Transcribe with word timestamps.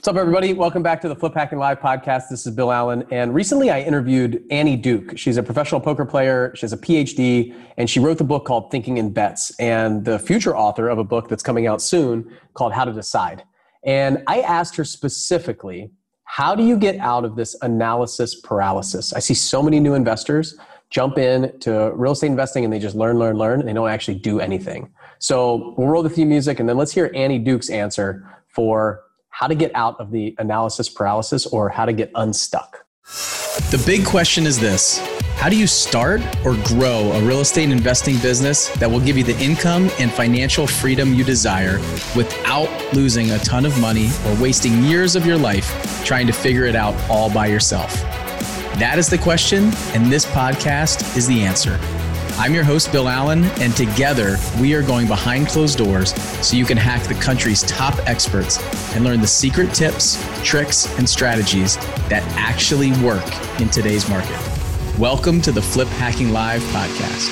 What's 0.00 0.08
up, 0.08 0.16
everybody? 0.16 0.54
Welcome 0.54 0.82
back 0.82 1.02
to 1.02 1.10
the 1.10 1.14
Flip 1.14 1.34
Hacking 1.34 1.58
Live 1.58 1.78
podcast. 1.78 2.30
This 2.30 2.46
is 2.46 2.54
Bill 2.54 2.72
Allen. 2.72 3.04
And 3.10 3.34
recently 3.34 3.68
I 3.68 3.82
interviewed 3.82 4.42
Annie 4.50 4.78
Duke. 4.78 5.18
She's 5.18 5.36
a 5.36 5.42
professional 5.42 5.78
poker 5.78 6.06
player, 6.06 6.54
she 6.56 6.62
has 6.62 6.72
a 6.72 6.78
PhD, 6.78 7.54
and 7.76 7.90
she 7.90 8.00
wrote 8.00 8.16
the 8.16 8.24
book 8.24 8.46
called 8.46 8.70
Thinking 8.70 8.96
in 8.96 9.12
Bets, 9.12 9.54
and 9.60 10.02
the 10.02 10.18
future 10.18 10.56
author 10.56 10.88
of 10.88 10.96
a 10.96 11.04
book 11.04 11.28
that's 11.28 11.42
coming 11.42 11.66
out 11.66 11.82
soon 11.82 12.34
called 12.54 12.72
How 12.72 12.86
to 12.86 12.94
Decide. 12.94 13.44
And 13.84 14.22
I 14.26 14.40
asked 14.40 14.74
her 14.76 14.86
specifically, 14.86 15.90
how 16.24 16.54
do 16.54 16.64
you 16.64 16.78
get 16.78 16.96
out 16.96 17.26
of 17.26 17.36
this 17.36 17.54
analysis 17.60 18.40
paralysis? 18.40 19.12
I 19.12 19.18
see 19.18 19.34
so 19.34 19.62
many 19.62 19.80
new 19.80 19.92
investors 19.92 20.56
jump 20.88 21.18
in 21.18 21.60
to 21.60 21.92
real 21.94 22.12
estate 22.12 22.28
investing 22.28 22.64
and 22.64 22.72
they 22.72 22.78
just 22.78 22.96
learn, 22.96 23.18
learn, 23.18 23.36
learn, 23.36 23.60
and 23.60 23.68
they 23.68 23.74
don't 23.74 23.90
actually 23.90 24.18
do 24.18 24.40
anything. 24.40 24.94
So 25.18 25.74
we'll 25.76 25.88
roll 25.88 26.02
the 26.02 26.08
theme 26.08 26.30
music 26.30 26.58
and 26.58 26.66
then 26.66 26.78
let's 26.78 26.92
hear 26.92 27.12
Annie 27.14 27.38
Duke's 27.38 27.68
answer 27.68 28.26
for 28.48 29.02
how 29.40 29.46
to 29.46 29.54
get 29.54 29.72
out 29.74 29.98
of 29.98 30.10
the 30.10 30.34
analysis 30.36 30.86
paralysis 30.86 31.46
or 31.46 31.70
how 31.70 31.86
to 31.86 31.94
get 31.94 32.10
unstuck. 32.14 32.84
The 33.70 33.82
big 33.86 34.04
question 34.04 34.46
is 34.46 34.60
this 34.60 34.98
How 35.36 35.48
do 35.48 35.56
you 35.56 35.66
start 35.66 36.20
or 36.44 36.56
grow 36.64 37.10
a 37.12 37.22
real 37.22 37.40
estate 37.40 37.70
investing 37.70 38.18
business 38.18 38.68
that 38.80 38.90
will 38.90 39.00
give 39.00 39.16
you 39.16 39.24
the 39.24 39.38
income 39.38 39.90
and 39.98 40.12
financial 40.12 40.66
freedom 40.66 41.14
you 41.14 41.24
desire 41.24 41.78
without 42.14 42.68
losing 42.92 43.30
a 43.30 43.38
ton 43.38 43.64
of 43.64 43.80
money 43.80 44.10
or 44.26 44.42
wasting 44.42 44.82
years 44.84 45.16
of 45.16 45.24
your 45.24 45.38
life 45.38 46.04
trying 46.04 46.26
to 46.26 46.34
figure 46.34 46.66
it 46.66 46.76
out 46.76 46.94
all 47.08 47.32
by 47.32 47.46
yourself? 47.46 47.94
That 48.78 48.96
is 48.98 49.08
the 49.08 49.18
question, 49.18 49.72
and 49.94 50.12
this 50.12 50.26
podcast 50.26 51.16
is 51.16 51.26
the 51.26 51.40
answer. 51.40 51.80
I'm 52.40 52.54
your 52.54 52.64
host, 52.64 52.90
Bill 52.90 53.06
Allen, 53.06 53.44
and 53.60 53.76
together 53.76 54.38
we 54.58 54.72
are 54.72 54.80
going 54.80 55.06
behind 55.06 55.48
closed 55.48 55.76
doors 55.76 56.14
so 56.42 56.56
you 56.56 56.64
can 56.64 56.78
hack 56.78 57.02
the 57.02 57.12
country's 57.12 57.60
top 57.64 57.94
experts 58.08 58.58
and 58.94 59.04
learn 59.04 59.20
the 59.20 59.26
secret 59.26 59.74
tips, 59.74 60.16
tricks, 60.42 60.86
and 60.98 61.06
strategies 61.06 61.76
that 62.08 62.22
actually 62.38 62.92
work 63.02 63.26
in 63.60 63.68
today's 63.68 64.08
market. 64.08 64.38
Welcome 64.98 65.42
to 65.42 65.52
the 65.52 65.60
Flip 65.60 65.86
Hacking 65.88 66.32
Live 66.32 66.62
podcast. 66.62 67.28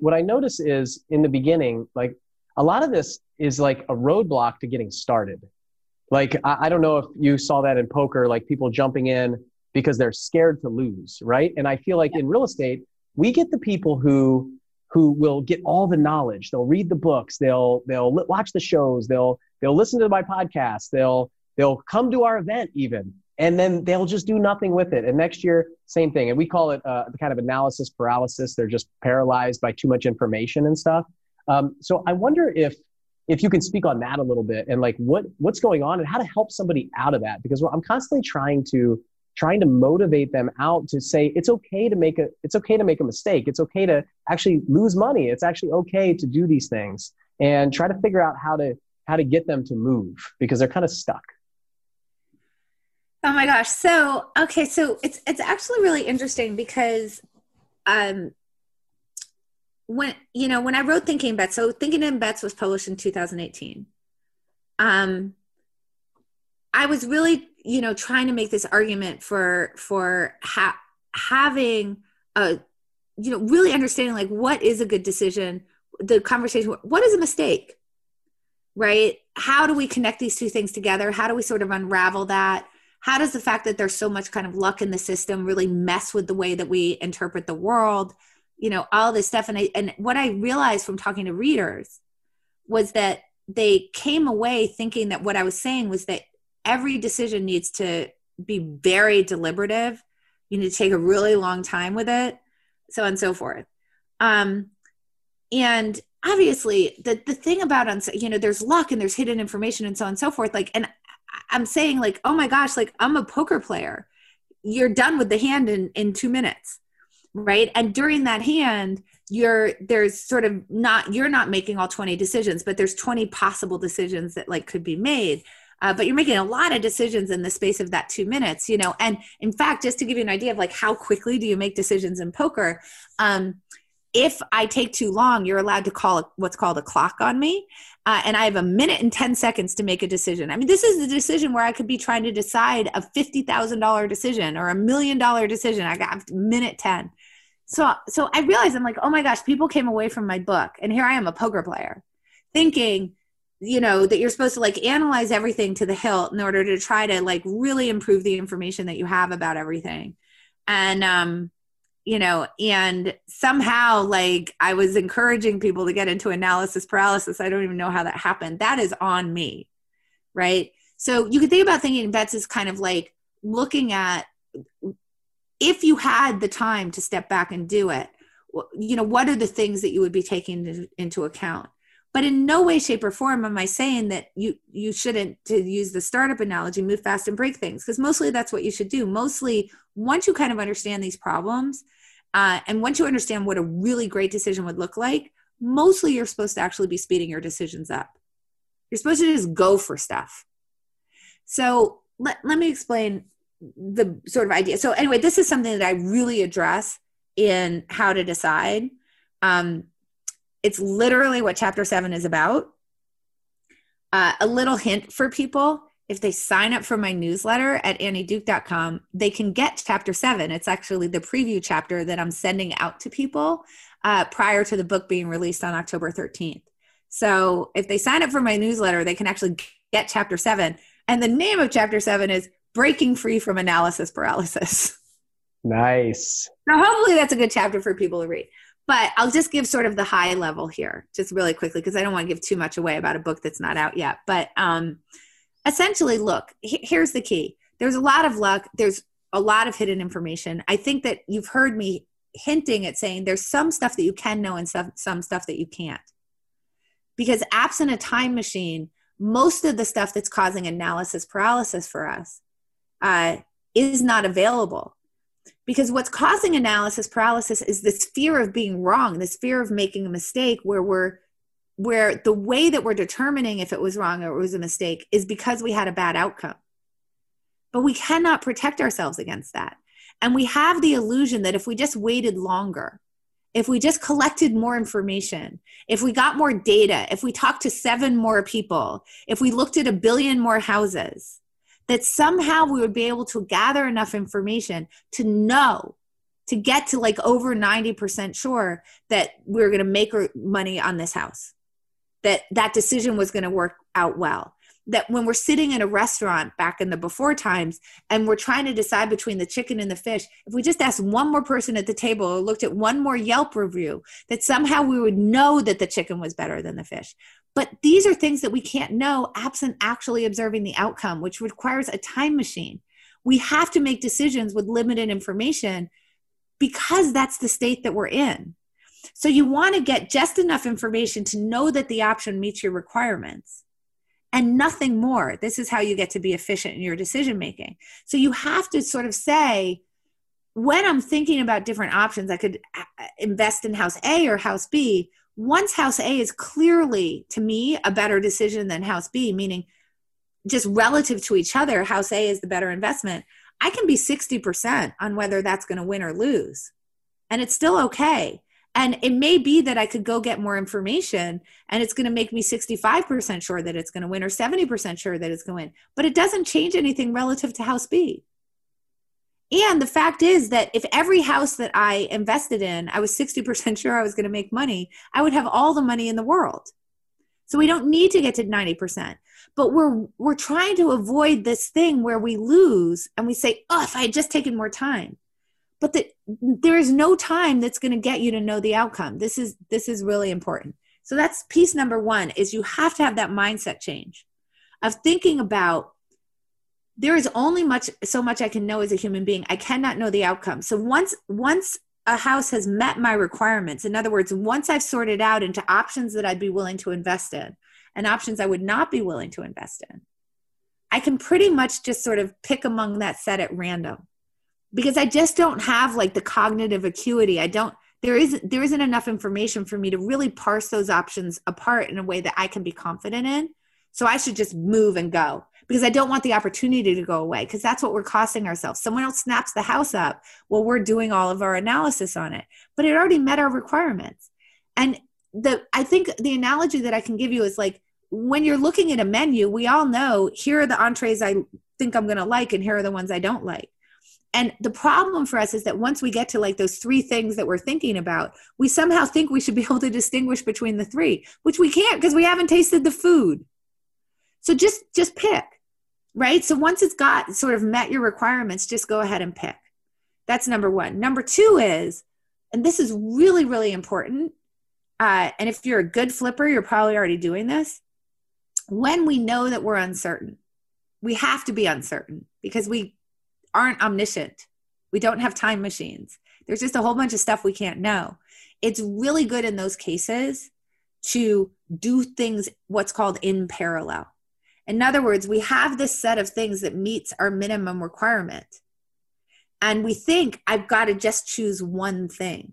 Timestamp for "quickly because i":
241.54-242.02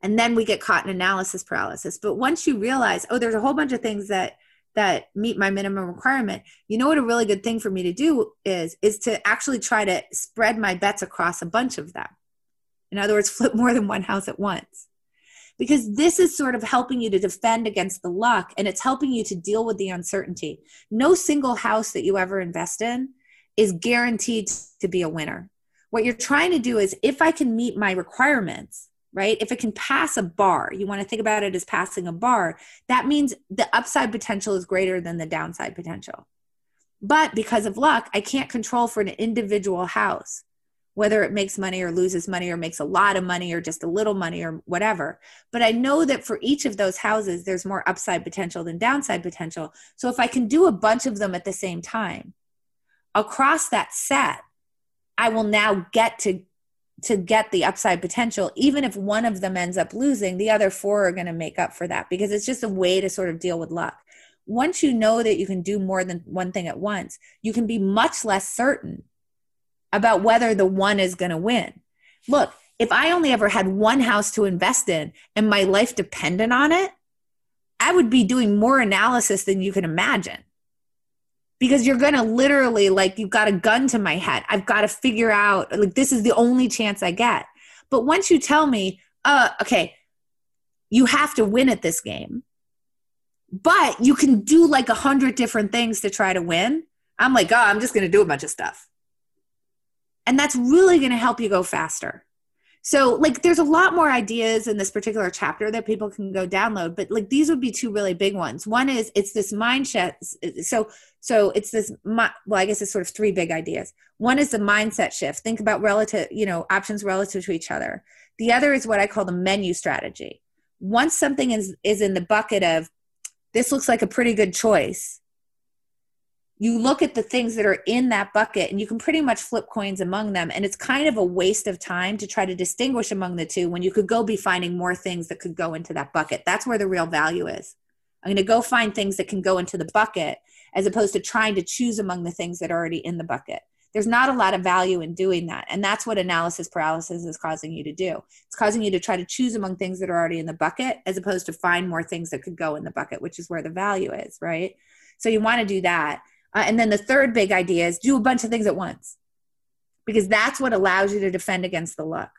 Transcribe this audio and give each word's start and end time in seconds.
And 0.00 0.18
then 0.18 0.34
we 0.34 0.44
get 0.44 0.60
caught 0.60 0.84
in 0.84 0.90
analysis 0.90 1.42
paralysis. 1.42 1.98
But 1.98 2.14
once 2.14 2.46
you 2.46 2.58
realize, 2.58 3.04
oh, 3.10 3.18
there's 3.18 3.34
a 3.34 3.40
whole 3.40 3.54
bunch 3.54 3.72
of 3.72 3.80
things 3.80 4.08
that 4.08 4.38
that 4.74 5.08
meet 5.14 5.38
my 5.38 5.50
minimum 5.50 5.86
requirement 5.86 6.42
you 6.68 6.78
know 6.78 6.86
what 6.86 6.98
a 6.98 7.02
really 7.02 7.24
good 7.24 7.42
thing 7.42 7.58
for 7.58 7.70
me 7.70 7.82
to 7.82 7.92
do 7.92 8.32
is 8.44 8.76
is 8.82 8.98
to 8.98 9.26
actually 9.26 9.58
try 9.58 9.84
to 9.84 10.02
spread 10.12 10.58
my 10.58 10.74
bets 10.74 11.02
across 11.02 11.42
a 11.42 11.46
bunch 11.46 11.78
of 11.78 11.92
them 11.94 12.06
in 12.92 12.98
other 12.98 13.14
words 13.14 13.30
flip 13.36 13.54
more 13.54 13.74
than 13.74 13.88
one 13.88 14.02
house 14.02 14.28
at 14.28 14.38
once 14.38 14.87
because 15.58 15.94
this 15.96 16.18
is 16.18 16.36
sort 16.36 16.54
of 16.54 16.62
helping 16.62 17.00
you 17.00 17.10
to 17.10 17.18
defend 17.18 17.66
against 17.66 18.02
the 18.02 18.10
luck 18.10 18.52
and 18.56 18.68
it's 18.68 18.82
helping 18.82 19.12
you 19.12 19.24
to 19.24 19.34
deal 19.34 19.64
with 19.64 19.76
the 19.76 19.88
uncertainty. 19.88 20.60
No 20.90 21.14
single 21.14 21.56
house 21.56 21.92
that 21.92 22.04
you 22.04 22.16
ever 22.16 22.40
invest 22.40 22.80
in 22.80 23.10
is 23.56 23.72
guaranteed 23.72 24.48
to 24.80 24.88
be 24.88 25.02
a 25.02 25.08
winner. 25.08 25.50
What 25.90 26.04
you're 26.04 26.14
trying 26.14 26.52
to 26.52 26.58
do 26.58 26.78
is 26.78 26.96
if 27.02 27.20
I 27.20 27.32
can 27.32 27.56
meet 27.56 27.76
my 27.76 27.92
requirements, 27.92 28.88
right? 29.12 29.38
If 29.40 29.50
it 29.50 29.58
can 29.58 29.72
pass 29.72 30.16
a 30.16 30.22
bar, 30.22 30.70
you 30.72 30.86
want 30.86 31.00
to 31.00 31.08
think 31.08 31.20
about 31.20 31.42
it 31.42 31.56
as 31.56 31.64
passing 31.64 32.06
a 32.06 32.12
bar, 32.12 32.58
that 32.88 33.06
means 33.06 33.34
the 33.50 33.68
upside 33.74 34.12
potential 34.12 34.54
is 34.54 34.64
greater 34.64 35.00
than 35.00 35.16
the 35.16 35.26
downside 35.26 35.74
potential. 35.74 36.26
But 37.00 37.34
because 37.34 37.66
of 37.66 37.78
luck, 37.78 38.10
I 38.12 38.20
can't 38.20 38.50
control 38.50 38.86
for 38.86 39.00
an 39.00 39.08
individual 39.08 39.86
house 39.86 40.44
whether 40.98 41.22
it 41.22 41.30
makes 41.30 41.56
money 41.56 41.80
or 41.80 41.92
loses 41.92 42.26
money 42.26 42.50
or 42.50 42.56
makes 42.56 42.80
a 42.80 42.84
lot 42.84 43.16
of 43.16 43.22
money 43.22 43.52
or 43.52 43.60
just 43.60 43.84
a 43.84 43.86
little 43.86 44.14
money 44.14 44.42
or 44.42 44.60
whatever. 44.64 45.20
But 45.52 45.62
I 45.62 45.70
know 45.70 46.04
that 46.04 46.24
for 46.24 46.40
each 46.42 46.64
of 46.64 46.76
those 46.76 46.96
houses, 46.96 47.44
there's 47.44 47.64
more 47.64 47.88
upside 47.88 48.24
potential 48.24 48.64
than 48.64 48.78
downside 48.78 49.22
potential. 49.22 49.72
So 49.94 50.08
if 50.08 50.18
I 50.18 50.26
can 50.26 50.48
do 50.48 50.66
a 50.66 50.72
bunch 50.72 51.06
of 51.06 51.20
them 51.20 51.36
at 51.36 51.44
the 51.44 51.52
same 51.52 51.82
time, 51.82 52.34
across 53.14 53.68
that 53.68 53.94
set, 53.94 54.40
I 55.16 55.28
will 55.28 55.44
now 55.44 55.86
get 55.92 56.18
to 56.20 56.42
to 57.02 57.16
get 57.16 57.52
the 57.52 57.64
upside 57.64 58.02
potential 58.02 58.50
even 58.56 58.82
if 58.82 58.96
one 58.96 59.24
of 59.24 59.40
them 59.40 59.56
ends 59.56 59.78
up 59.78 59.94
losing 59.94 60.36
the 60.36 60.50
other 60.50 60.68
four 60.68 61.06
are 61.06 61.12
going 61.12 61.26
to 61.26 61.32
make 61.32 61.60
up 61.60 61.72
for 61.72 61.86
that 61.86 62.10
because 62.10 62.32
it's 62.32 62.44
just 62.44 62.64
a 62.64 62.68
way 62.68 63.00
to 63.00 63.08
sort 63.08 63.28
of 63.28 63.38
deal 63.38 63.56
with 63.56 63.70
luck 63.70 63.98
once 64.46 64.82
you 64.82 64.92
know 64.92 65.22
that 65.22 65.38
you 65.38 65.46
can 65.46 65.62
do 65.62 65.78
more 65.78 66.02
than 66.02 66.24
one 66.24 66.50
thing 66.50 66.66
at 66.66 66.80
once 66.80 67.20
you 67.40 67.52
can 67.52 67.68
be 67.68 67.78
much 67.78 68.24
less 68.24 68.52
certain 68.52 69.04
about 69.92 70.22
whether 70.22 70.54
the 70.54 70.66
one 70.66 71.00
is 71.00 71.14
going 71.14 71.30
to 71.30 71.36
win. 71.36 71.80
Look 72.28 72.52
if 72.78 72.92
i 72.92 73.10
only 73.10 73.32
ever 73.32 73.48
had 73.48 73.66
one 73.66 74.00
house 74.00 74.32
to 74.32 74.44
invest 74.44 74.88
in 74.88 75.12
and 75.34 75.50
my 75.50 75.64
life 75.64 75.94
depended 75.94 76.52
on 76.52 76.72
it 76.72 76.90
i 77.80 77.92
would 77.92 78.08
be 78.08 78.24
doing 78.24 78.56
more 78.56 78.78
analysis 78.78 79.44
than 79.44 79.62
you 79.62 79.72
can 79.72 79.84
imagine. 79.84 80.38
Because 81.60 81.84
you're 81.84 81.98
going 81.98 82.14
to 82.14 82.22
literally 82.22 82.88
like 82.88 83.18
you've 83.18 83.30
got 83.30 83.48
a 83.48 83.52
gun 83.52 83.88
to 83.88 83.98
my 83.98 84.14
head. 84.14 84.44
I've 84.48 84.64
got 84.64 84.82
to 84.82 84.88
figure 84.88 85.32
out 85.32 85.76
like 85.76 85.94
this 85.94 86.12
is 86.12 86.22
the 86.22 86.32
only 86.34 86.68
chance 86.68 87.02
i 87.02 87.10
get. 87.10 87.46
But 87.90 88.04
once 88.04 88.30
you 88.30 88.38
tell 88.38 88.66
me 88.66 89.00
uh 89.24 89.50
okay 89.60 89.94
you 90.90 91.06
have 91.06 91.34
to 91.34 91.44
win 91.44 91.68
at 91.68 91.82
this 91.82 92.00
game 92.00 92.42
but 93.50 93.98
you 94.04 94.14
can 94.14 94.40
do 94.40 94.66
like 94.66 94.88
a 94.88 94.94
hundred 94.94 95.34
different 95.34 95.72
things 95.72 96.00
to 96.00 96.10
try 96.10 96.32
to 96.32 96.40
win 96.40 96.84
i'm 97.18 97.34
like 97.34 97.50
oh 97.50 97.56
i'm 97.56 97.80
just 97.80 97.94
going 97.94 98.04
to 98.04 98.10
do 98.10 98.22
a 98.22 98.26
bunch 98.26 98.44
of 98.44 98.50
stuff 98.50 98.87
and 100.28 100.38
that's 100.38 100.54
really 100.54 100.98
going 100.98 101.10
to 101.10 101.16
help 101.16 101.40
you 101.40 101.48
go 101.48 101.62
faster. 101.62 102.22
So 102.82 103.14
like 103.14 103.40
there's 103.40 103.58
a 103.58 103.64
lot 103.64 103.94
more 103.94 104.10
ideas 104.10 104.66
in 104.66 104.76
this 104.76 104.90
particular 104.90 105.30
chapter 105.30 105.70
that 105.70 105.86
people 105.86 106.10
can 106.10 106.32
go 106.32 106.46
download 106.46 106.96
but 106.96 107.10
like 107.10 107.30
these 107.30 107.48
would 107.48 107.60
be 107.60 107.70
two 107.70 107.90
really 107.90 108.12
big 108.12 108.34
ones. 108.34 108.66
One 108.66 108.90
is 108.90 109.10
it's 109.14 109.32
this 109.32 109.52
mindset 109.52 110.14
so 110.62 110.88
so 111.20 111.50
it's 111.50 111.70
this 111.70 111.92
well 112.04 112.30
i 112.52 112.66
guess 112.66 112.80
it's 112.80 112.92
sort 112.92 113.08
of 113.08 113.14
three 113.14 113.32
big 113.32 113.50
ideas. 113.50 113.94
One 114.18 114.38
is 114.38 114.50
the 114.50 114.58
mindset 114.58 115.12
shift. 115.12 115.40
Think 115.40 115.60
about 115.60 115.80
relative 115.80 116.28
you 116.30 116.46
know 116.46 116.66
options 116.70 117.02
relative 117.02 117.44
to 117.46 117.52
each 117.52 117.70
other. 117.70 118.04
The 118.38 118.52
other 118.52 118.74
is 118.74 118.86
what 118.86 119.00
i 119.00 119.06
call 119.06 119.24
the 119.24 119.32
menu 119.32 119.72
strategy. 119.72 120.42
Once 120.78 121.18
something 121.18 121.52
is 121.52 121.74
is 121.82 122.02
in 122.02 122.12
the 122.14 122.20
bucket 122.20 122.62
of 122.62 122.90
this 123.54 123.72
looks 123.72 123.88
like 123.88 124.02
a 124.02 124.06
pretty 124.06 124.34
good 124.34 124.54
choice 124.54 125.20
you 126.60 126.78
look 126.78 127.02
at 127.02 127.14
the 127.14 127.22
things 127.22 127.54
that 127.54 127.64
are 127.64 127.82
in 127.86 128.08
that 128.08 128.32
bucket 128.32 128.70
and 128.70 128.80
you 128.80 128.86
can 128.86 128.98
pretty 128.98 129.20
much 129.20 129.40
flip 129.40 129.68
coins 129.68 130.00
among 130.00 130.32
them. 130.32 130.50
And 130.52 130.64
it's 130.64 130.74
kind 130.74 131.06
of 131.06 131.16
a 131.16 131.24
waste 131.24 131.68
of 131.68 131.78
time 131.78 132.16
to 132.18 132.26
try 132.26 132.44
to 132.44 132.54
distinguish 132.54 133.12
among 133.12 133.36
the 133.36 133.46
two 133.46 133.68
when 133.68 133.82
you 133.82 133.92
could 133.92 134.08
go 134.08 134.24
be 134.24 134.36
finding 134.36 134.76
more 134.76 134.94
things 134.94 135.28
that 135.28 135.38
could 135.38 135.54
go 135.54 135.74
into 135.74 135.94
that 135.94 136.12
bucket. 136.12 136.42
That's 136.44 136.66
where 136.66 136.78
the 136.78 136.88
real 136.88 137.06
value 137.06 137.46
is. 137.46 137.76
I'm 138.24 138.28
going 138.28 138.36
to 138.36 138.42
go 138.42 138.60
find 138.60 138.92
things 138.92 139.16
that 139.16 139.28
can 139.28 139.40
go 139.40 139.58
into 139.58 139.78
the 139.78 139.88
bucket 139.94 140.38
as 140.74 140.84
opposed 140.84 141.12
to 141.12 141.20
trying 141.20 141.54
to 141.54 141.62
choose 141.62 142.00
among 142.00 142.24
the 142.24 142.32
things 142.32 142.58
that 142.58 142.72
are 142.72 142.76
already 142.76 142.98
in 142.98 143.18
the 143.18 143.24
bucket. 143.24 143.60
There's 143.92 144.06
not 144.06 144.28
a 144.28 144.36
lot 144.36 144.52
of 144.52 144.60
value 144.60 145.00
in 145.00 145.14
doing 145.14 145.46
that. 145.46 145.64
And 145.70 145.82
that's 145.82 146.06
what 146.06 146.18
analysis 146.18 146.68
paralysis 146.68 147.24
is 147.24 147.38
causing 147.38 147.72
you 147.72 147.84
to 147.84 147.92
do. 147.92 148.22
It's 148.46 148.56
causing 148.56 148.82
you 148.82 148.90
to 148.90 149.00
try 149.00 149.16
to 149.16 149.24
choose 149.24 149.54
among 149.54 149.76
things 149.76 150.00
that 150.00 150.10
are 150.10 150.18
already 150.18 150.40
in 150.40 150.46
the 150.46 150.52
bucket 150.52 150.98
as 151.06 151.16
opposed 151.16 151.46
to 151.46 151.52
find 151.52 151.88
more 151.88 152.02
things 152.02 152.30
that 152.30 152.42
could 152.42 152.56
go 152.56 152.74
in 152.74 152.84
the 152.84 152.90
bucket 152.90 153.22
which 153.22 153.38
is 153.38 153.48
where 153.48 153.62
the 153.62 153.70
value 153.70 154.12
is 154.12 154.38
right? 154.42 154.74
So 155.18 155.28
you 155.28 155.40
want 155.40 155.60
to 155.60 155.66
do 155.66 155.80
that 155.82 156.22
uh, 156.54 156.64
and 156.66 156.78
then 156.78 156.90
the 156.90 156.98
third 156.98 157.34
big 157.34 157.52
idea 157.52 157.86
is 157.86 157.98
do 157.98 158.16
a 158.16 158.20
bunch 158.20 158.44
of 158.44 158.50
things 158.50 158.66
at 158.66 158.76
once 158.76 159.16
because 160.06 160.28
that's 160.28 160.60
what 160.60 160.72
allows 160.72 161.12
you 161.12 161.20
to 161.20 161.30
defend 161.30 161.64
against 161.64 161.96
the 161.96 162.04
luck. 162.04 162.30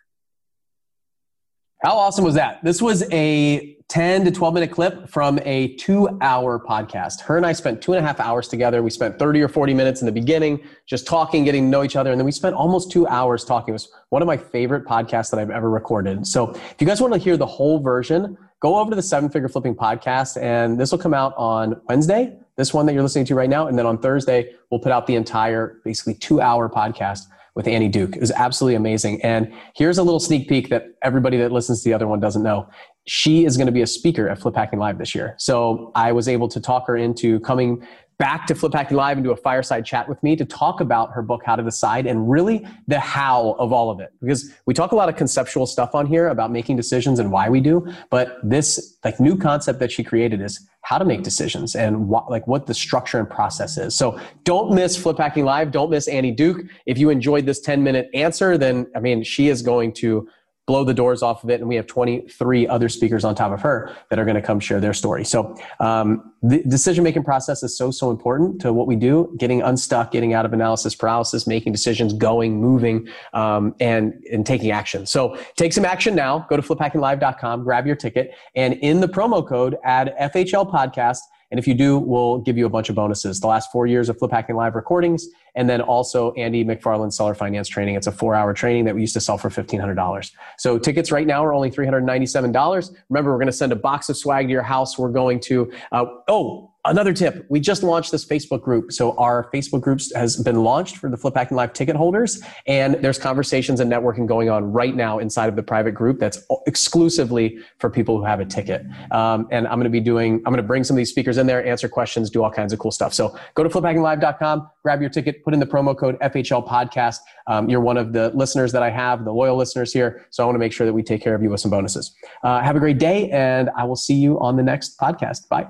How 1.83 1.97
awesome 1.97 2.25
was 2.25 2.33
that? 2.33 2.61
This 2.63 2.81
was 2.81 3.03
a 3.13 3.77
10 3.87 4.25
to 4.25 4.31
12 4.31 4.53
minute 4.53 4.71
clip 4.71 5.07
from 5.09 5.39
a 5.45 5.75
two 5.75 6.09
hour 6.21 6.59
podcast. 6.59 7.21
Her 7.21 7.37
and 7.37 7.45
I 7.45 7.53
spent 7.53 7.81
two 7.81 7.93
and 7.93 8.03
a 8.03 8.07
half 8.07 8.19
hours 8.19 8.47
together. 8.47 8.83
We 8.83 8.89
spent 8.89 9.17
30 9.17 9.41
or 9.41 9.47
40 9.47 9.73
minutes 9.73 10.01
in 10.01 10.05
the 10.05 10.11
beginning 10.11 10.61
just 10.87 11.07
talking, 11.07 11.45
getting 11.45 11.63
to 11.63 11.69
know 11.69 11.83
each 11.83 11.95
other. 11.95 12.11
And 12.11 12.19
then 12.19 12.25
we 12.25 12.31
spent 12.31 12.53
almost 12.53 12.91
two 12.91 13.07
hours 13.07 13.45
talking. 13.45 13.71
It 13.71 13.73
was 13.73 13.89
one 14.09 14.21
of 14.21 14.27
my 14.27 14.35
favorite 14.35 14.85
podcasts 14.85 15.31
that 15.31 15.39
I've 15.39 15.49
ever 15.49 15.69
recorded. 15.69 16.27
So 16.27 16.51
if 16.51 16.75
you 16.79 16.85
guys 16.85 17.01
want 17.01 17.13
to 17.13 17.19
hear 17.19 17.37
the 17.37 17.45
whole 17.45 17.79
version, 17.79 18.37
go 18.59 18.77
over 18.77 18.89
to 18.89 18.95
the 18.95 19.01
Seven 19.01 19.29
Figure 19.29 19.47
Flipping 19.47 19.75
podcast. 19.75 20.41
And 20.41 20.79
this 20.79 20.91
will 20.91 20.99
come 20.99 21.13
out 21.13 21.33
on 21.37 21.79
Wednesday 21.87 22.37
this 22.59 22.73
one 22.73 22.85
that 22.85 22.93
you're 22.93 23.03
listening 23.03 23.23
to 23.23 23.35
right 23.35 23.49
now. 23.49 23.67
And 23.67 23.79
then 23.79 23.85
on 23.85 23.97
Thursday, 23.97 24.53
we'll 24.69 24.81
put 24.81 24.91
out 24.91 25.07
the 25.07 25.15
entire, 25.15 25.79
basically 25.85 26.13
two 26.13 26.41
hour 26.41 26.69
podcast 26.69 27.21
with 27.55 27.67
Annie 27.69 27.87
Duke. 27.87 28.17
It 28.17 28.19
was 28.19 28.31
absolutely 28.31 28.75
amazing. 28.75 29.21
And 29.21 29.53
here's 29.75 29.97
a 29.97 30.03
little 30.03 30.19
sneak 30.19 30.49
peek 30.49 30.67
that 30.67 30.87
everybody 31.01 31.37
that 31.37 31.53
listens 31.53 31.81
to 31.81 31.89
the 31.89 31.93
other 31.93 32.05
one 32.05 32.19
doesn't 32.19 32.43
know. 32.43 32.69
She 33.07 33.45
is 33.45 33.55
going 33.55 33.67
to 33.67 33.71
be 33.71 33.81
a 33.81 33.87
speaker 33.87 34.27
at 34.27 34.39
Flip 34.39 34.53
Hacking 34.55 34.77
Live 34.77 34.97
this 34.97 35.15
year. 35.15 35.35
So 35.39 35.93
I 35.95 36.11
was 36.11 36.27
able 36.27 36.49
to 36.49 36.59
talk 36.59 36.85
her 36.87 36.97
into 36.97 37.39
coming 37.39 37.81
back 38.19 38.45
to 38.45 38.53
Flip 38.53 38.73
Hacking 38.73 38.97
Live 38.97 39.15
and 39.17 39.23
do 39.23 39.31
a 39.31 39.35
fireside 39.35 39.85
chat 39.85 40.07
with 40.07 40.21
me 40.21 40.35
to 40.35 40.43
talk 40.43 40.81
about 40.81 41.13
her 41.13 41.21
book, 41.21 41.41
How 41.45 41.55
to 41.55 41.63
Decide, 41.63 42.05
and 42.05 42.29
really 42.29 42.67
the 42.87 42.99
how 42.99 43.55
of 43.57 43.71
all 43.71 43.89
of 43.89 44.01
it. 44.01 44.13
Because 44.21 44.51
we 44.65 44.73
talk 44.73 44.91
a 44.91 44.95
lot 44.95 45.07
of 45.07 45.15
conceptual 45.15 45.65
stuff 45.65 45.95
on 45.95 46.05
here 46.05 46.27
about 46.27 46.51
making 46.51 46.75
decisions 46.75 47.19
and 47.19 47.31
why 47.31 47.49
we 47.49 47.61
do, 47.61 47.87
but 48.09 48.37
this 48.43 48.97
like 49.05 49.21
new 49.21 49.37
concept 49.37 49.79
that 49.79 49.89
she 49.91 50.03
created 50.03 50.41
is 50.41 50.67
how 50.81 50.97
to 50.97 51.05
make 51.05 51.23
decisions 51.23 51.75
and 51.75 52.09
what, 52.09 52.29
like 52.29 52.45
what 52.45 52.65
the 52.65 52.73
structure 52.73 53.19
and 53.19 53.29
process 53.29 53.77
is. 53.77 53.95
So 53.95 54.19
don't 54.43 54.73
miss 54.75 54.97
Flip 54.97 55.17
Hacking 55.17 55.45
Live. 55.45 55.71
Don't 55.71 55.89
miss 55.89 56.07
Annie 56.09 56.31
Duke. 56.31 56.65
If 56.85 56.97
you 56.97 57.09
enjoyed 57.09 57.45
this 57.45 57.61
10 57.61 57.81
minute 57.83 58.09
answer, 58.13 58.57
then 58.57 58.85
I 58.95 58.99
mean, 58.99 59.23
she 59.23 59.47
is 59.47 59.61
going 59.61 59.93
to 59.93 60.27
blow 60.69 60.83
the 60.83 60.93
doors 60.93 61.23
off 61.23 61.43
of 61.43 61.49
it. 61.49 61.61
And 61.61 61.67
we 61.67 61.75
have 61.77 61.87
23 61.87 62.67
other 62.67 62.89
speakers 62.89 63.25
on 63.25 63.33
top 63.33 63.51
of 63.51 63.59
her 63.61 63.91
that 64.11 64.19
are 64.19 64.23
going 64.23 64.35
to 64.35 64.41
come 64.41 64.59
share 64.59 64.79
their 64.79 64.93
story. 64.93 65.25
So 65.25 65.57
um, 65.79 66.31
the 66.43 66.61
decision 66.61 67.03
making 67.03 67.23
process 67.23 67.63
is 67.63 67.75
so, 67.75 67.89
so 67.89 68.11
important 68.11 68.61
to 68.61 68.71
what 68.71 68.85
we 68.85 68.95
do, 68.95 69.35
getting 69.39 69.63
unstuck, 69.63 70.11
getting 70.11 70.35
out 70.35 70.45
of 70.45 70.53
analysis 70.53 70.93
paralysis, 70.93 71.47
making 71.47 71.71
decisions, 71.71 72.13
going, 72.13 72.61
moving, 72.61 73.07
um, 73.33 73.73
and, 73.79 74.13
and 74.31 74.45
taking 74.45 74.69
action. 74.69 75.07
So 75.07 75.35
take 75.55 75.73
some 75.73 75.85
action 75.85 76.13
now. 76.13 76.45
Go 76.47 76.55
to 76.55 76.61
fliphackinglive.com, 76.61 77.63
grab 77.63 77.87
your 77.87 77.95
ticket, 77.95 78.35
and 78.53 78.75
in 78.75 78.99
the 78.99 79.07
promo 79.07 79.45
code, 79.45 79.75
add 79.83 80.13
FHL 80.21 80.71
podcast 80.71 81.21
and 81.51 81.59
if 81.59 81.67
you 81.67 81.73
do, 81.73 81.97
we'll 81.97 82.39
give 82.39 82.57
you 82.57 82.65
a 82.65 82.69
bunch 82.69 82.89
of 82.89 82.95
bonuses. 82.95 83.39
The 83.39 83.47
last 83.47 83.71
four 83.71 83.87
years 83.87 84.07
of 84.09 84.19
Flip 84.19 84.31
Hacking 84.31 84.55
Live 84.55 84.75
recordings, 84.75 85.27
and 85.55 85.69
then 85.69 85.81
also 85.81 86.31
Andy 86.33 86.63
McFarland 86.63 87.13
seller 87.13 87.33
finance 87.33 87.67
training. 87.67 87.95
It's 87.95 88.07
a 88.07 88.11
four 88.11 88.35
hour 88.35 88.53
training 88.53 88.85
that 88.85 88.95
we 88.95 89.01
used 89.01 89.13
to 89.13 89.19
sell 89.19 89.37
for 89.37 89.49
$1,500. 89.49 90.31
So 90.57 90.77
tickets 90.77 91.11
right 91.11 91.27
now 91.27 91.43
are 91.45 91.53
only 91.53 91.71
$397. 91.71 92.95
Remember, 93.09 93.31
we're 93.31 93.37
going 93.37 93.47
to 93.47 93.53
send 93.53 93.71
a 93.71 93.77
box 93.77 94.09
of 94.09 94.17
swag 94.17 94.47
to 94.47 94.51
your 94.51 94.63
house. 94.63 94.97
We're 94.97 95.09
going 95.09 95.39
to, 95.41 95.71
uh, 95.91 96.05
oh, 96.27 96.68
Another 96.85 97.11
tip, 97.11 97.45
we 97.49 97.59
just 97.59 97.83
launched 97.83 98.09
this 98.09 98.25
Facebook 98.25 98.61
group. 98.61 98.93
So 98.93 99.11
our 99.17 99.49
Facebook 99.53 99.81
groups 99.81 100.15
has 100.15 100.41
been 100.41 100.63
launched 100.63 100.95
for 100.95 101.09
the 101.09 101.17
Flip 101.17 101.35
Hacking 101.35 101.57
Live 101.57 101.73
ticket 101.73 101.97
holders. 101.97 102.41
And 102.67 102.95
there's 102.95 103.19
conversations 103.19 103.81
and 103.81 103.91
networking 103.91 104.25
going 104.25 104.49
on 104.49 104.71
right 104.71 104.95
now 104.95 105.19
inside 105.19 105.49
of 105.49 105.57
the 105.57 105.63
private 105.63 105.91
group 105.91 106.19
that's 106.19 106.41
exclusively 106.67 107.59
for 107.79 107.89
people 107.89 108.17
who 108.17 108.23
have 108.23 108.39
a 108.39 108.45
ticket. 108.45 108.85
Um, 109.11 109.45
and 109.51 109.67
I'm 109.67 109.75
going 109.75 109.83
to 109.83 109.89
be 109.89 109.99
doing, 109.99 110.35
I'm 110.45 110.53
going 110.53 110.57
to 110.57 110.63
bring 110.63 110.85
some 110.85 110.95
of 110.95 110.99
these 110.99 111.09
speakers 111.09 111.37
in 111.37 111.47
there, 111.47 111.65
answer 111.65 111.89
questions, 111.89 112.29
do 112.29 112.43
all 112.43 112.51
kinds 112.51 112.71
of 112.71 112.79
cool 112.79 112.91
stuff. 112.91 113.13
So 113.13 113.37
go 113.55 113.63
to 113.63 113.69
fliphackinglive.com, 113.69 114.69
grab 114.81 115.01
your 115.01 115.09
ticket, 115.09 115.43
put 115.43 115.53
in 115.53 115.59
the 115.59 115.67
promo 115.67 115.97
code 115.97 116.17
FHL 116.19 116.65
podcast. 116.65 117.17
Um, 117.47 117.69
you're 117.69 117.81
one 117.81 117.97
of 117.97 118.13
the 118.13 118.29
listeners 118.29 118.71
that 118.71 118.83
I 118.83 118.89
have, 118.89 119.25
the 119.25 119.33
loyal 119.33 119.57
listeners 119.57 119.91
here. 119.91 120.25
So 120.29 120.43
I 120.43 120.45
want 120.45 120.55
to 120.55 120.59
make 120.59 120.71
sure 120.71 120.87
that 120.87 120.93
we 120.93 121.03
take 121.03 121.21
care 121.21 121.35
of 121.35 121.43
you 121.43 121.49
with 121.49 121.59
some 121.59 121.71
bonuses. 121.71 122.15
Uh, 122.41 122.61
have 122.61 122.77
a 122.77 122.79
great 122.79 122.99
day 122.99 123.29
and 123.31 123.69
I 123.75 123.83
will 123.83 123.97
see 123.97 124.15
you 124.15 124.39
on 124.39 124.55
the 124.55 124.63
next 124.63 124.97
podcast. 124.97 125.49
Bye. 125.49 125.67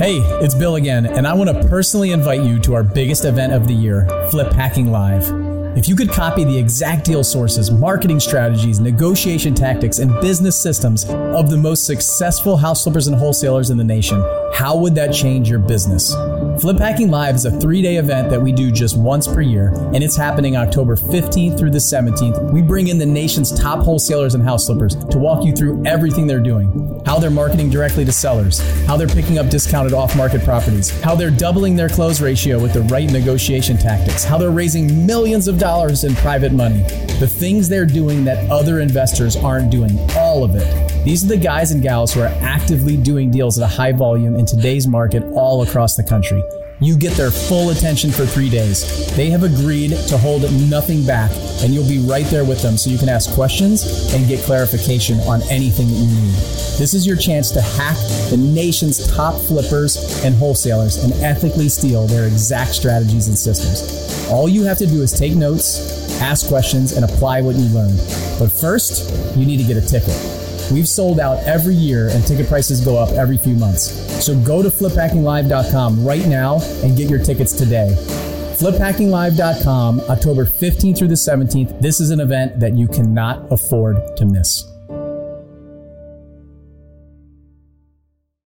Hey, 0.00 0.20
it's 0.42 0.54
Bill 0.54 0.76
again, 0.76 1.04
and 1.04 1.26
I 1.26 1.34
want 1.34 1.50
to 1.50 1.68
personally 1.68 2.12
invite 2.12 2.42
you 2.42 2.58
to 2.60 2.72
our 2.72 2.82
biggest 2.82 3.26
event 3.26 3.52
of 3.52 3.68
the 3.68 3.74
year, 3.74 4.06
Flip 4.30 4.50
Hacking 4.50 4.90
Live. 4.90 5.49
If 5.76 5.88
you 5.88 5.94
could 5.94 6.10
copy 6.10 6.42
the 6.42 6.58
exact 6.58 7.04
deal 7.04 7.22
sources, 7.22 7.70
marketing 7.70 8.18
strategies, 8.18 8.80
negotiation 8.80 9.54
tactics, 9.54 10.00
and 10.00 10.12
business 10.20 10.60
systems 10.60 11.04
of 11.04 11.48
the 11.48 11.56
most 11.56 11.86
successful 11.86 12.56
house 12.56 12.82
flippers 12.82 13.06
and 13.06 13.16
wholesalers 13.16 13.70
in 13.70 13.78
the 13.78 13.84
nation, 13.84 14.20
how 14.52 14.76
would 14.76 14.96
that 14.96 15.14
change 15.14 15.48
your 15.48 15.60
business? 15.60 16.12
Flip 16.60 16.76
Hacking 16.76 17.10
Live 17.10 17.36
is 17.36 17.44
a 17.44 17.52
three 17.52 17.82
day 17.82 17.96
event 17.96 18.30
that 18.30 18.42
we 18.42 18.50
do 18.50 18.72
just 18.72 18.98
once 18.98 19.28
per 19.28 19.40
year, 19.42 19.68
and 19.94 20.02
it's 20.02 20.16
happening 20.16 20.56
October 20.56 20.96
15th 20.96 21.56
through 21.56 21.70
the 21.70 21.78
17th. 21.78 22.52
We 22.52 22.62
bring 22.62 22.88
in 22.88 22.98
the 22.98 23.06
nation's 23.06 23.56
top 23.56 23.78
wholesalers 23.84 24.34
and 24.34 24.42
house 24.42 24.66
flippers 24.66 24.96
to 24.96 25.18
walk 25.18 25.44
you 25.44 25.52
through 25.52 25.86
everything 25.86 26.26
they're 26.26 26.40
doing 26.40 26.90
how 27.04 27.18
they're 27.18 27.30
marketing 27.30 27.70
directly 27.70 28.04
to 28.04 28.12
sellers, 28.12 28.60
how 28.86 28.96
they're 28.96 29.08
picking 29.08 29.38
up 29.38 29.48
discounted 29.48 29.92
off 29.92 30.16
market 30.16 30.42
properties, 30.42 30.90
how 31.02 31.14
they're 31.14 31.30
doubling 31.30 31.76
their 31.76 31.88
close 31.88 32.20
ratio 32.20 32.58
with 32.58 32.72
the 32.72 32.82
right 32.82 33.10
negotiation 33.10 33.76
tactics, 33.76 34.24
how 34.24 34.38
they're 34.38 34.50
raising 34.50 35.06
millions 35.06 35.48
of 35.48 35.58
dollars 35.60 36.04
in 36.04 36.14
private 36.16 36.52
money. 36.52 36.82
The 37.20 37.28
things 37.28 37.68
they're 37.68 37.86
doing 37.86 38.24
that 38.24 38.50
other 38.50 38.80
investors 38.80 39.36
aren't 39.36 39.70
doing, 39.70 39.96
all 40.16 40.42
of 40.42 40.56
it. 40.56 41.04
These 41.04 41.24
are 41.24 41.28
the 41.28 41.36
guys 41.36 41.70
and 41.70 41.82
gals 41.82 42.14
who 42.14 42.22
are 42.22 42.34
actively 42.40 42.96
doing 42.96 43.30
deals 43.30 43.58
at 43.58 43.64
a 43.64 43.72
high 43.72 43.92
volume 43.92 44.34
in 44.34 44.46
today's 44.46 44.88
market 44.88 45.22
all 45.34 45.62
across 45.62 45.96
the 45.96 46.02
country. 46.02 46.42
You 46.82 46.96
get 46.96 47.12
their 47.12 47.30
full 47.30 47.68
attention 47.70 48.10
for 48.10 48.24
three 48.24 48.48
days. 48.48 49.14
They 49.14 49.28
have 49.28 49.42
agreed 49.42 49.90
to 50.08 50.16
hold 50.16 50.42
nothing 50.70 51.04
back, 51.04 51.30
and 51.62 51.74
you'll 51.74 51.86
be 51.86 51.98
right 51.98 52.24
there 52.26 52.46
with 52.46 52.62
them 52.62 52.78
so 52.78 52.88
you 52.88 52.96
can 52.96 53.10
ask 53.10 53.34
questions 53.34 54.14
and 54.14 54.26
get 54.26 54.42
clarification 54.44 55.20
on 55.20 55.42
anything 55.50 55.88
that 55.88 55.92
you 55.92 56.06
need. 56.06 56.34
This 56.78 56.94
is 56.94 57.06
your 57.06 57.16
chance 57.16 57.50
to 57.50 57.60
hack 57.60 57.98
the 58.30 58.38
nation's 58.38 59.06
top 59.14 59.38
flippers 59.42 60.24
and 60.24 60.34
wholesalers 60.34 61.04
and 61.04 61.12
ethically 61.22 61.68
steal 61.68 62.06
their 62.06 62.26
exact 62.26 62.70
strategies 62.70 63.28
and 63.28 63.36
systems. 63.36 64.30
All 64.30 64.48
you 64.48 64.62
have 64.62 64.78
to 64.78 64.86
do 64.86 65.02
is 65.02 65.12
take 65.12 65.34
notes, 65.34 66.18
ask 66.22 66.48
questions, 66.48 66.92
and 66.92 67.04
apply 67.04 67.42
what 67.42 67.56
you 67.56 67.68
learned. 67.74 67.98
But 68.38 68.50
first, 68.50 69.36
you 69.36 69.44
need 69.44 69.58
to 69.58 69.64
get 69.64 69.76
a 69.76 69.86
ticket. 69.86 70.39
We've 70.70 70.88
sold 70.88 71.20
out 71.20 71.38
every 71.44 71.74
year 71.74 72.08
and 72.10 72.24
ticket 72.26 72.46
prices 72.48 72.84
go 72.84 72.96
up 72.96 73.10
every 73.10 73.36
few 73.36 73.54
months. 73.54 73.90
So 74.24 74.38
go 74.42 74.62
to 74.62 74.68
fliphackinglive.com 74.68 76.04
right 76.04 76.26
now 76.26 76.60
and 76.82 76.96
get 76.96 77.10
your 77.10 77.22
tickets 77.22 77.52
today. 77.52 77.94
Fliphackinglive.com, 78.60 80.00
October 80.08 80.44
15th 80.44 80.98
through 80.98 81.08
the 81.08 81.14
17th. 81.14 81.80
This 81.80 81.98
is 81.98 82.10
an 82.10 82.20
event 82.20 82.60
that 82.60 82.74
you 82.76 82.86
cannot 82.86 83.50
afford 83.50 84.16
to 84.18 84.26
miss. 84.26 84.69